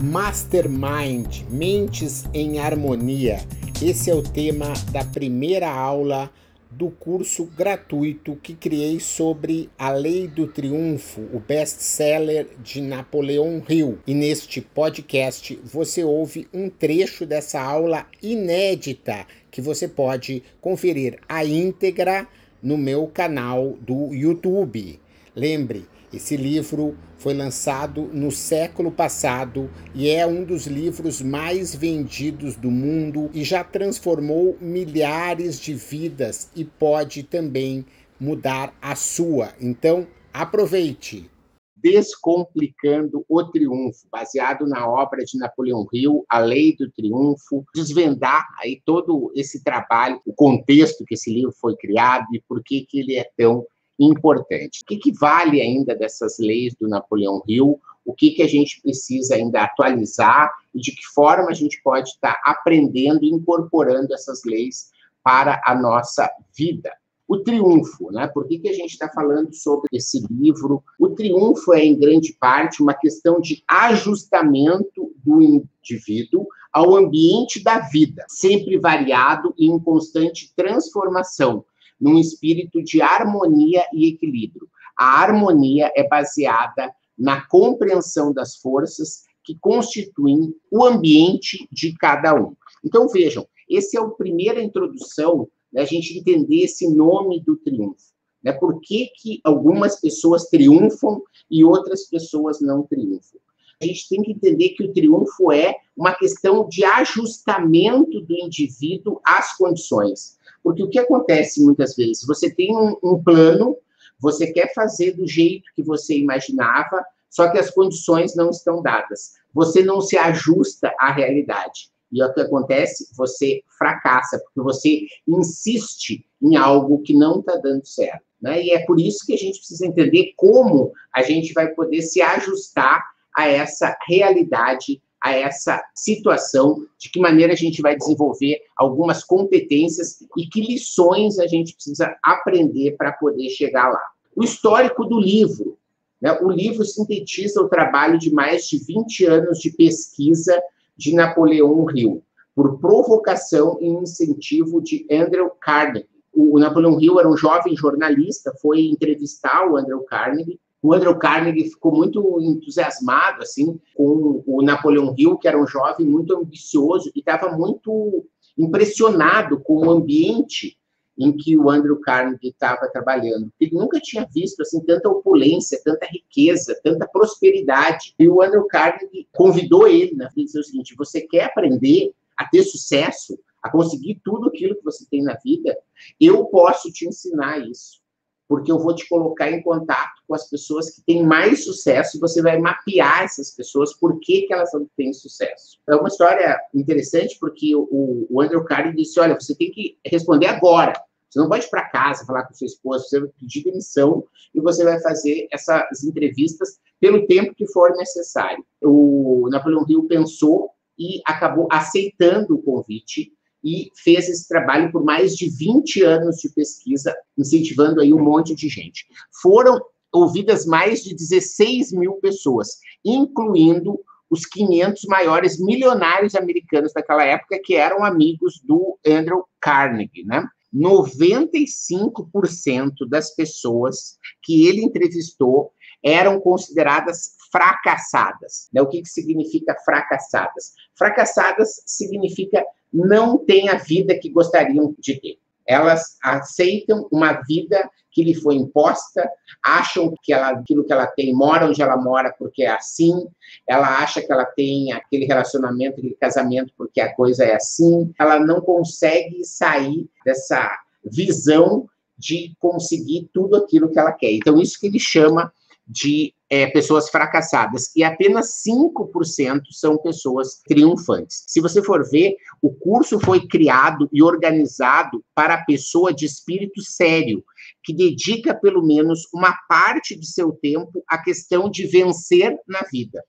[0.00, 3.40] Mastermind Mentes em Harmonia.
[3.82, 6.30] Esse é o tema da primeira aula
[6.70, 13.98] do curso gratuito que criei sobre a Lei do Triunfo, o best-seller de Napoleão Hill.
[14.06, 21.44] E neste podcast você ouve um trecho dessa aula inédita que você pode conferir a
[21.44, 22.26] íntegra
[22.62, 24.98] no meu canal do YouTube.
[25.34, 32.54] Lembre, esse livro foi lançado no século passado e é um dos livros mais vendidos
[32.54, 37.86] do mundo e já transformou milhares de vidas e pode também
[38.20, 39.54] mudar a sua.
[39.60, 41.30] Então, aproveite!
[41.76, 48.80] Descomplicando o Triunfo, baseado na obra de Napoleão Hill, A Lei do Triunfo, desvendar aí
[48.84, 53.16] todo esse trabalho, o contexto que esse livro foi criado e por que, que ele
[53.16, 53.66] é tão
[53.98, 54.82] importante.
[54.82, 57.80] O que, que vale ainda dessas leis do Napoleão Hill?
[58.04, 62.10] O que, que a gente precisa ainda atualizar e de que forma a gente pode
[62.10, 64.90] estar aprendendo e incorporando essas leis
[65.22, 66.90] para a nossa vida?
[67.28, 68.26] O triunfo, né?
[68.26, 70.82] Por que, que a gente está falando sobre esse livro?
[70.98, 77.78] O triunfo é, em grande parte, uma questão de ajustamento do indivíduo ao ambiente da
[77.78, 81.64] vida, sempre variado e em constante transformação,
[82.02, 84.68] num espírito de harmonia e equilíbrio.
[84.98, 92.56] A harmonia é baseada na compreensão das forças que constituem o ambiente de cada um.
[92.84, 98.12] Então, vejam, essa é a primeira introdução da gente entender esse nome do triunfo.
[98.42, 98.52] Né?
[98.52, 103.38] Por que, que algumas pessoas triunfam e outras pessoas não triunfam?
[103.80, 109.20] A gente tem que entender que o triunfo é uma questão de ajustamento do indivíduo
[109.24, 110.38] às condições.
[110.62, 112.24] Porque o que acontece muitas vezes?
[112.26, 113.76] Você tem um, um plano,
[114.20, 119.32] você quer fazer do jeito que você imaginava, só que as condições não estão dadas.
[119.52, 121.90] Você não se ajusta à realidade.
[122.12, 123.08] E o que acontece?
[123.16, 128.22] Você fracassa, porque você insiste em algo que não está dando certo.
[128.40, 128.62] Né?
[128.62, 132.20] E é por isso que a gente precisa entender como a gente vai poder se
[132.20, 133.02] ajustar
[133.34, 140.18] a essa realidade a essa situação, de que maneira a gente vai desenvolver algumas competências
[140.36, 144.02] e que lições a gente precisa aprender para poder chegar lá.
[144.34, 145.78] O histórico do livro.
[146.20, 146.32] Né?
[146.40, 150.60] O livro sintetiza o trabalho de mais de 20 anos de pesquisa
[150.96, 152.22] de Napoleão Hill,
[152.54, 156.08] por provocação e incentivo de Andrew Carnegie.
[156.32, 161.70] O Napoleão Hill era um jovem jornalista, foi entrevistar o Andrew Carnegie o Andrew Carnegie
[161.70, 167.20] ficou muito entusiasmado assim com o Napoleão Hill, que era um jovem muito ambicioso e
[167.20, 168.26] estava muito
[168.58, 170.76] impressionado com o ambiente
[171.16, 173.52] em que o Andrew Carnegie estava trabalhando.
[173.60, 178.14] Ele nunca tinha visto assim tanta opulência, tanta riqueza, tanta prosperidade.
[178.18, 182.64] E o Andrew Carnegie convidou ele, né, disse o seguinte: você quer aprender a ter
[182.64, 185.78] sucesso, a conseguir tudo aquilo que você tem na vida?
[186.20, 188.01] Eu posso te ensinar isso
[188.48, 192.42] porque eu vou te colocar em contato com as pessoas que têm mais sucesso você
[192.42, 195.78] vai mapear essas pessoas, por que, que elas não têm sucesso.
[195.88, 200.46] É uma história interessante, porque o, o Andrew Carnegie disse, olha, você tem que responder
[200.46, 200.92] agora,
[201.32, 204.24] você não pode ir para casa falar com sua esposa, você vai pedir demissão
[204.54, 208.62] e você vai fazer essas entrevistas pelo tempo que for necessário.
[208.82, 213.32] O Napoleão Hill pensou e acabou aceitando o convite
[213.64, 218.54] e fez esse trabalho por mais de 20 anos de pesquisa, incentivando aí um monte
[218.54, 219.06] de gente.
[219.40, 219.80] Foram
[220.12, 223.98] ouvidas mais de 16 mil pessoas, incluindo
[224.28, 230.44] os 500 maiores milionários americanos daquela época, que eram amigos do Andrew Carnegie, né?
[230.74, 235.70] 95% das pessoas que ele entrevistou
[236.02, 238.68] eram consideradas fracassadas.
[238.72, 238.80] Né?
[238.80, 240.72] O que, que significa fracassadas?
[240.96, 245.38] Fracassadas significa não têm a vida que gostariam de ter.
[245.66, 249.26] Elas aceitam uma vida que lhe foi imposta,
[249.62, 253.26] acham que ela, aquilo que ela tem mora onde ela mora porque é assim,
[253.66, 258.38] ela acha que ela tem aquele relacionamento, aquele casamento porque a coisa é assim, ela
[258.38, 261.88] não consegue sair dessa visão
[262.18, 264.30] de conseguir tudo aquilo que ela quer.
[264.30, 265.52] Então, isso que ele chama
[265.92, 271.44] de é, pessoas fracassadas e apenas 5% são pessoas triunfantes.
[271.46, 276.82] Se você for ver, o curso foi criado e organizado para a pessoa de espírito
[276.82, 277.44] sério,
[277.84, 283.22] que dedica pelo menos uma parte de seu tempo à questão de vencer na vida.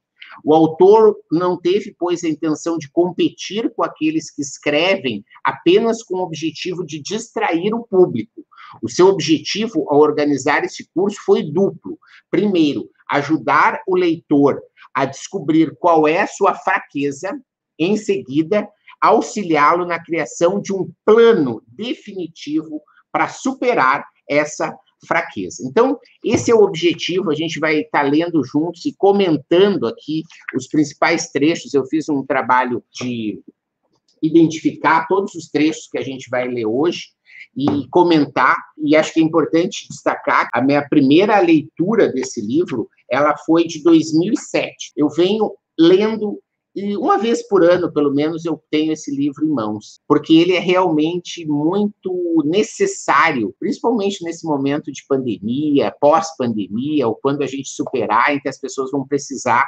[0.43, 6.15] O autor não teve, pois, a intenção de competir com aqueles que escrevem apenas com
[6.15, 8.45] o objetivo de distrair o público.
[8.81, 11.99] O seu objetivo ao organizar esse curso foi duplo.
[12.31, 14.61] Primeiro, ajudar o leitor
[14.93, 17.39] a descobrir qual é a sua fraqueza,
[17.77, 18.67] em seguida,
[19.01, 22.81] auxiliá-lo na criação de um plano definitivo
[23.11, 25.63] para superar essa fraqueza.
[25.65, 30.23] Então, esse é o objetivo, a gente vai estar tá lendo juntos e comentando aqui
[30.55, 31.73] os principais trechos.
[31.73, 33.41] Eu fiz um trabalho de
[34.21, 37.07] identificar todos os trechos que a gente vai ler hoje
[37.55, 43.35] e comentar, e acho que é importante destacar, a minha primeira leitura desse livro, ela
[43.37, 44.93] foi de 2007.
[44.95, 46.39] Eu venho lendo
[46.75, 50.53] e uma vez por ano, pelo menos, eu tenho esse livro em mãos, porque ele
[50.53, 58.35] é realmente muito necessário, principalmente nesse momento de pandemia, pós-pandemia, ou quando a gente superar,
[58.35, 59.65] em que as pessoas vão precisar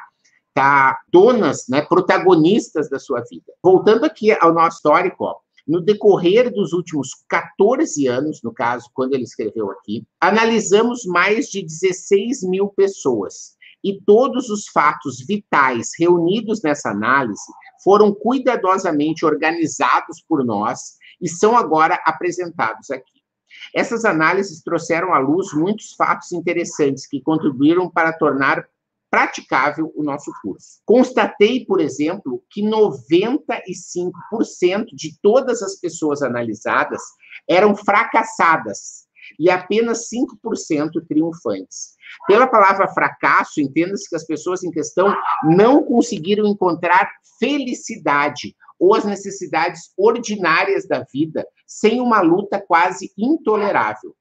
[0.50, 3.54] estar donas, né, protagonistas da sua vida.
[3.62, 5.36] Voltando aqui ao nosso histórico, ó,
[5.68, 11.62] no decorrer dos últimos 14 anos, no caso, quando ele escreveu aqui, analisamos mais de
[11.62, 13.55] 16 mil pessoas
[13.86, 17.46] e todos os fatos vitais reunidos nessa análise
[17.84, 23.22] foram cuidadosamente organizados por nós e são agora apresentados aqui.
[23.76, 28.68] Essas análises trouxeram à luz muitos fatos interessantes que contribuíram para tornar
[29.12, 30.82] praticável o nosso curso.
[30.84, 37.04] Constatei, por exemplo, que 95% de todas as pessoas analisadas
[37.48, 39.05] eram fracassadas
[39.40, 41.96] e apenas 5% triunfantes.
[42.28, 47.10] Pela palavra fracasso, entenda-se que as pessoas em questão não conseguiram encontrar
[47.40, 54.16] felicidade ou as necessidades ordinárias da vida sem uma luta quase intolerável.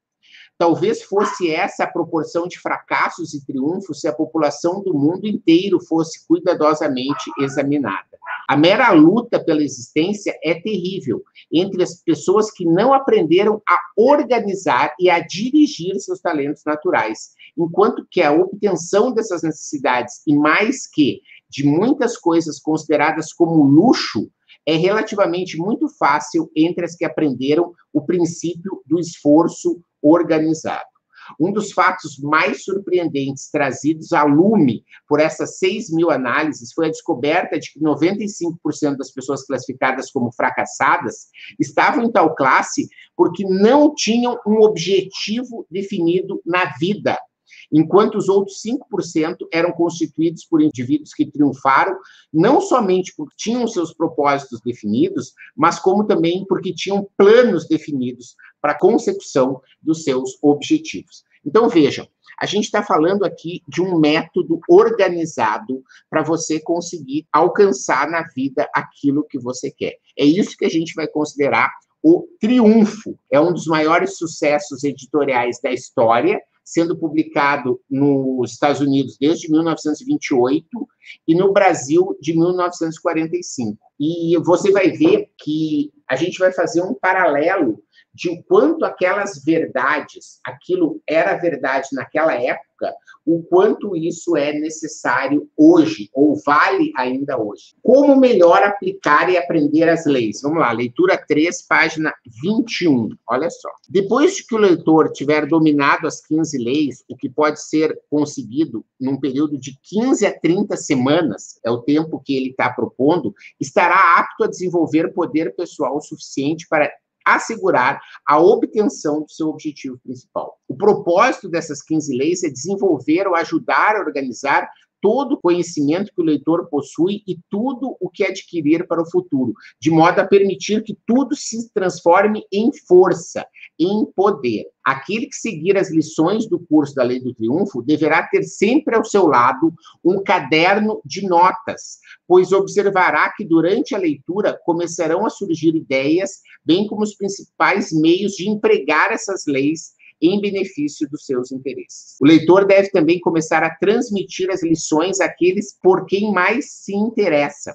[0.57, 5.81] Talvez fosse essa a proporção de fracassos e triunfos se a população do mundo inteiro
[5.81, 8.15] fosse cuidadosamente examinada.
[8.47, 11.21] A mera luta pela existência é terrível
[11.51, 18.05] entre as pessoas que não aprenderam a organizar e a dirigir seus talentos naturais, enquanto
[18.09, 24.29] que a obtenção dessas necessidades, e mais que de muitas coisas consideradas como luxo,
[24.65, 30.85] é relativamente muito fácil entre as que aprenderam o princípio do esforço organizado.
[31.39, 36.91] Um dos fatos mais surpreendentes trazidos a lume por essas 6 mil análises foi a
[36.91, 41.27] descoberta de que 95% das pessoas classificadas como fracassadas
[41.59, 47.17] estavam em tal classe porque não tinham um objetivo definido na vida
[47.71, 51.97] enquanto os outros 5% eram constituídos por indivíduos que triunfaram,
[52.31, 58.71] não somente porque tinham seus propósitos definidos, mas como também porque tinham planos definidos para
[58.71, 61.23] a consecução dos seus objetivos.
[61.45, 62.07] Então, vejam,
[62.39, 68.67] a gente está falando aqui de um método organizado para você conseguir alcançar na vida
[68.73, 69.97] aquilo que você quer.
[70.17, 71.69] É isso que a gente vai considerar
[72.01, 73.15] o triunfo.
[73.31, 80.67] É um dos maiores sucessos editoriais da história sendo publicado nos Estados Unidos desde 1928
[81.27, 83.77] e no Brasil de 1945.
[83.99, 87.83] E você vai ver que a gente vai fazer um paralelo
[88.15, 92.93] de o quanto aquelas verdades, aquilo era verdade naquela época,
[93.25, 97.73] o quanto isso é necessário hoje, ou vale ainda hoje.
[97.81, 100.41] Como melhor aplicar e aprender as leis?
[100.41, 103.09] Vamos lá, leitura 3, página 21.
[103.27, 103.69] Olha só.
[103.89, 109.19] Depois que o leitor tiver dominado as 15 leis, o que pode ser conseguido num
[109.19, 114.43] período de 15 a 30 semanas, é o tempo que ele está propondo, estará apto
[114.43, 116.91] a desenvolver poder pessoal suficiente para
[117.25, 120.59] assegurar a obtenção do seu objetivo principal.
[120.67, 124.69] O propósito dessas 15 leis é desenvolver ou ajudar a organizar
[125.05, 129.53] todo o conhecimento que o leitor possui e tudo o que adquirir para o futuro,
[129.79, 133.45] de modo a permitir que tudo se transforme em força,
[133.79, 134.65] em poder.
[134.83, 139.05] Aquele que seguir as lições do curso da Lei do Triunfo deverá ter sempre ao
[139.05, 139.71] seu lado
[140.03, 146.87] um caderno de notas, pois observará que durante a leitura começarão a surgir ideias, bem
[146.87, 152.15] como os principais meios de empregar essas leis em benefício dos seus interesses.
[152.21, 157.73] O leitor deve também começar a transmitir as lições àqueles por quem mais se interessa,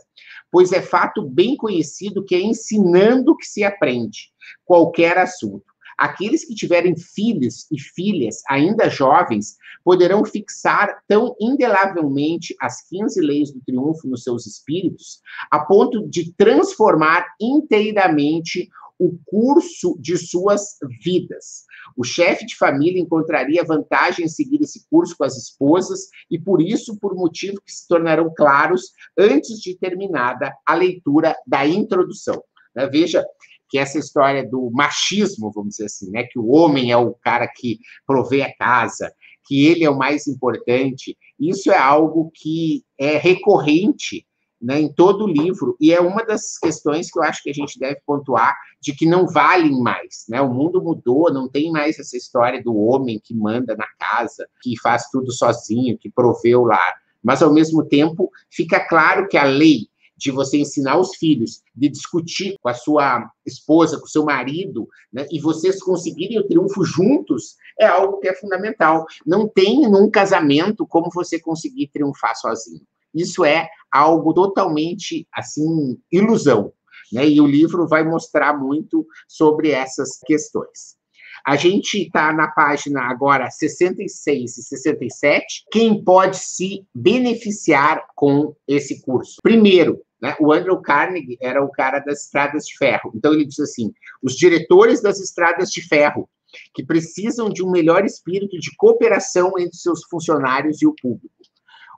[0.50, 4.30] pois é fato bem conhecido que é ensinando que se aprende
[4.64, 5.70] qualquer assunto.
[6.00, 13.52] Aqueles que tiverem filhos e filhas ainda jovens poderão fixar tão indelavelmente as 15 leis
[13.52, 15.20] do triunfo nos seus espíritos,
[15.50, 21.64] a ponto de transformar inteiramente o curso de suas vidas.
[21.96, 26.60] O chefe de família encontraria vantagem em seguir esse curso com as esposas e, por
[26.60, 32.44] isso, por motivos que se tornarão claros antes de terminada a leitura da introdução.
[32.76, 32.86] Né?
[32.88, 33.24] Veja
[33.70, 37.48] que essa história do machismo, vamos dizer assim, né, que o homem é o cara
[37.48, 39.10] que provê a casa,
[39.46, 44.26] que ele é o mais importante, isso é algo que é recorrente
[44.60, 47.54] né, em todo o livro, e é uma das questões que eu acho que a
[47.54, 51.98] gente deve pontuar, de que não valem mais, né, o mundo mudou, não tem mais
[51.98, 56.64] essa história do homem que manda na casa, que faz tudo sozinho, que provê o
[56.64, 61.62] lar, mas, ao mesmo tempo, fica claro que a lei de você ensinar os filhos,
[61.74, 66.46] de discutir com a sua esposa, com o seu marido, né, e vocês conseguirem o
[66.46, 69.06] triunfo juntos, é algo que é fundamental.
[69.26, 72.82] Não tem num casamento como você conseguir triunfar sozinho.
[73.14, 76.72] Isso é algo totalmente, assim, ilusão.
[77.12, 77.28] Né?
[77.28, 80.98] E o livro vai mostrar muito sobre essas questões.
[81.44, 85.64] A gente está na página agora 66 e 67.
[85.72, 89.36] Quem pode se beneficiar com esse curso?
[89.42, 93.10] Primeiro, né, o Andrew Carnegie era o cara das estradas de ferro.
[93.14, 93.90] Então, ele diz assim:
[94.22, 96.28] os diretores das estradas de ferro,
[96.74, 101.39] que precisam de um melhor espírito de cooperação entre seus funcionários e o público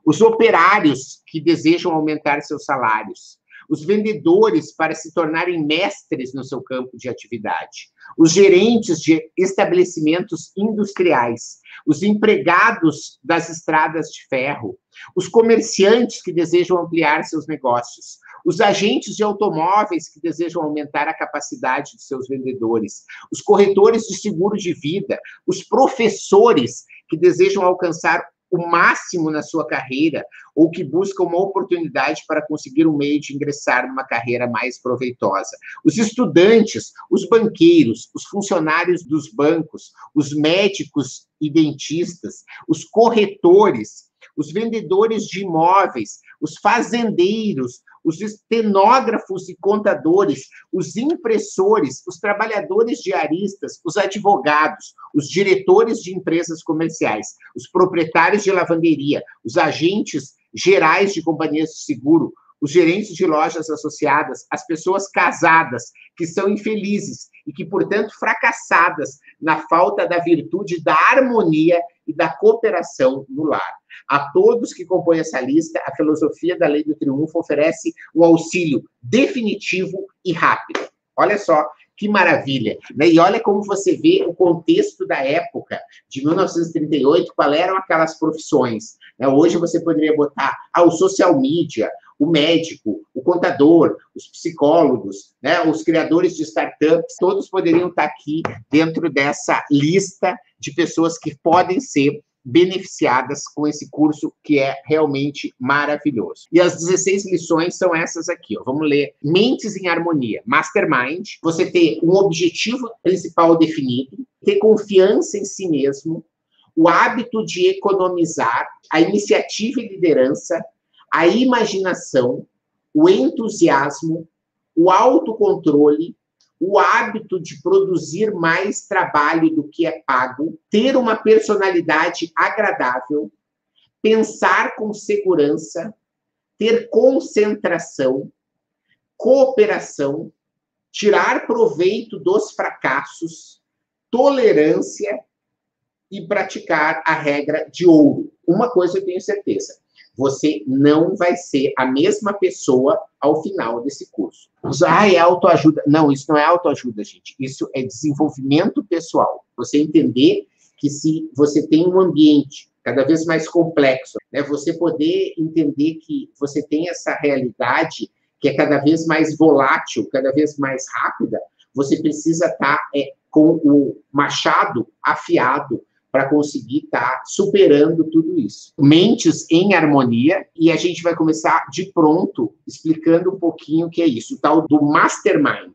[0.04, 6.61] os operários que desejam aumentar seus salários, os vendedores para se tornarem mestres no seu
[6.61, 14.78] campo de atividade, os gerentes de estabelecimentos industriais, os empregados das estradas de ferro,
[15.16, 21.14] os comerciantes que desejam ampliar seus negócios, os agentes de automóveis que desejam aumentar a
[21.14, 28.26] capacidade de seus vendedores, os corretores de seguro de vida, os professores que desejam alcançar
[28.52, 33.35] o máximo na sua carreira ou que busca uma oportunidade para conseguir um meio de
[33.35, 35.56] ingressar numa carreira mais proveitosa.
[35.82, 44.52] Os estudantes, os banqueiros, os funcionários dos bancos, os médicos e dentistas, os corretores, os
[44.52, 53.97] vendedores de imóveis, os fazendeiros, os estenógrafos e contadores, os impressores, os trabalhadores diaristas, os
[53.97, 61.71] advogados, os diretores de empresas comerciais, os proprietários de lavanderia, os agentes gerais de companhias
[61.71, 67.64] de seguro, os gerentes de lojas associadas, as pessoas casadas que são infelizes e que,
[67.64, 73.75] portanto, fracassadas na falta da virtude da harmonia e da cooperação no lar.
[74.09, 78.85] A todos que compõem essa lista, a filosofia da lei do triunfo oferece um auxílio
[79.02, 80.81] definitivo e rápido.
[81.16, 81.66] Olha só
[81.97, 82.78] que maravilha.
[82.97, 83.11] Né?
[83.11, 88.97] E olha como você vê o contexto da época, de 1938, quais eram aquelas profissões.
[89.19, 89.28] Né?
[89.28, 91.90] Hoje você poderia botar ah, o social media,
[92.23, 95.61] o médico, o contador, os psicólogos, né?
[95.62, 101.81] os criadores de startups, todos poderiam estar aqui dentro dessa lista de pessoas que podem
[101.81, 106.47] ser beneficiadas com esse curso que é realmente maravilhoso.
[106.52, 108.62] E as 16 lições são essas aqui, ó.
[108.62, 109.14] Vamos ler.
[109.21, 116.25] Mentes em harmonia, mastermind, você ter um objetivo principal definido, ter confiança em si mesmo,
[116.76, 120.64] o hábito de economizar, a iniciativa e liderança,
[121.12, 122.47] a imaginação,
[122.95, 124.26] o entusiasmo,
[124.75, 126.16] o autocontrole,
[126.59, 133.31] o hábito de produzir mais trabalho do que é pago, ter uma personalidade agradável,
[134.00, 135.92] pensar com segurança,
[136.57, 138.33] ter concentração,
[139.16, 140.33] cooperação,
[140.90, 143.61] tirar proveito dos fracassos,
[144.11, 145.23] tolerância
[146.11, 148.33] e praticar a regra de ouro.
[148.47, 149.82] Uma coisa eu tenho certeza:
[150.16, 154.49] você não vai ser a mesma pessoa ao final desse curso.
[154.87, 155.83] Ah, é autoajuda.
[155.87, 157.35] Não, isso não é autoajuda, gente.
[157.38, 159.45] Isso é desenvolvimento pessoal.
[159.57, 165.35] Você entender que se você tem um ambiente cada vez mais complexo, né, você poder
[165.38, 170.85] entender que você tem essa realidade que é cada vez mais volátil, cada vez mais
[170.92, 171.40] rápida,
[171.73, 175.81] você precisa estar tá, é, com o machado afiado
[176.12, 178.75] para conseguir estar tá superando tudo isso.
[178.78, 184.02] Mentes em harmonia, e a gente vai começar de pronto explicando um pouquinho o que
[184.02, 185.75] é isso, o tal do mastermind.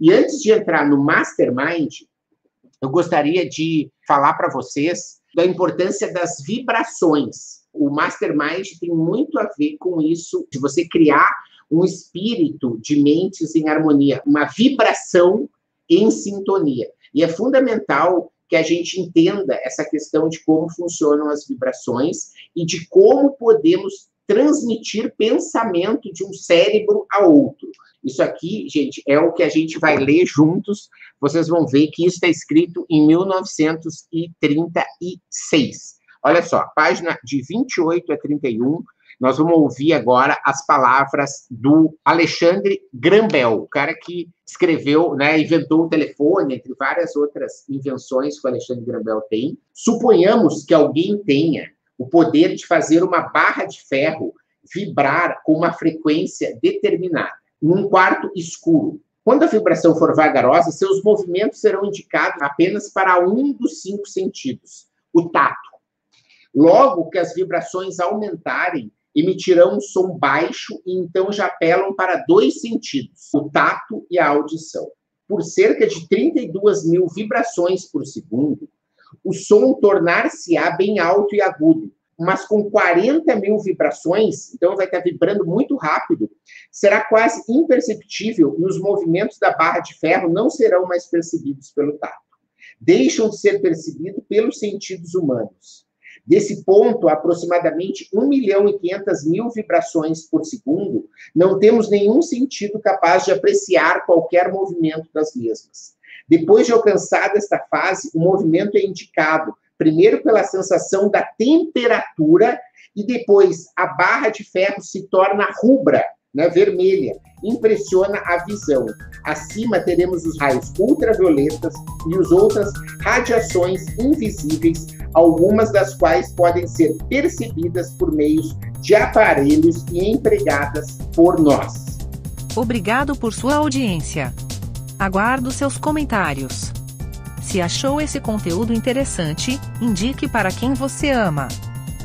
[0.00, 1.92] E antes de entrar no mastermind,
[2.80, 7.64] eu gostaria de falar para vocês da importância das vibrações.
[7.72, 11.30] O mastermind tem muito a ver com isso, de você criar
[11.70, 15.48] um espírito de mentes em harmonia, uma vibração
[15.88, 16.88] em sintonia.
[17.12, 22.64] E é fundamental que a gente entenda essa questão de como funcionam as vibrações e
[22.64, 27.68] de como podemos transmitir pensamento de um cérebro a outro.
[28.04, 30.88] Isso aqui, gente, é o que a gente vai ler juntos.
[31.20, 35.94] Vocês vão ver que isso está escrito em 1936.
[36.24, 38.84] Olha só, página de 28 a 31,
[39.20, 45.82] nós vamos ouvir agora as palavras do Alexandre Grambel, o cara que escreveu, né, inventou
[45.82, 49.58] o telefone, entre várias outras invenções que o Alexandre Grambel tem.
[49.72, 54.34] Suponhamos que alguém tenha o poder de fazer uma barra de ferro
[54.72, 59.00] vibrar com uma frequência determinada, num quarto escuro.
[59.22, 64.86] Quando a vibração for vagarosa, seus movimentos serão indicados apenas para um dos cinco sentidos,
[65.12, 65.74] o tato.
[66.54, 72.60] Logo que as vibrações aumentarem, emitirão um som baixo e então já apelam para dois
[72.60, 74.90] sentidos, o tato e a audição.
[75.28, 78.68] Por cerca de 32 mil vibrações por segundo,
[79.22, 85.00] o som tornar-se-á bem alto e agudo, mas com 40 mil vibrações, então vai estar
[85.00, 86.30] vibrando muito rápido,
[86.70, 91.98] será quase imperceptível e os movimentos da barra de ferro não serão mais percebidos pelo
[91.98, 92.22] tato.
[92.80, 95.83] Deixam de ser percebidos pelos sentidos humanos.
[96.26, 102.80] Desse ponto, aproximadamente 1 milhão e 500 mil vibrações por segundo, não temos nenhum sentido
[102.80, 105.94] capaz de apreciar qualquer movimento das mesmas.
[106.26, 112.58] Depois de alcançada esta fase, o movimento é indicado, primeiro pela sensação da temperatura,
[112.96, 116.04] e depois a barra de ferro se torna rubra,
[116.34, 118.86] né, vermelha, impressiona a visão.
[119.24, 121.74] Acima teremos os raios ultravioletas
[122.08, 129.84] e as outras radiações invisíveis, algumas das quais podem ser percebidas por meios de aparelhos
[129.92, 131.98] e empregadas por nós.
[132.56, 134.34] Obrigado por sua audiência.
[134.98, 136.72] Aguardo seus comentários.
[137.42, 141.48] Se achou esse conteúdo interessante, indique para quem você ama.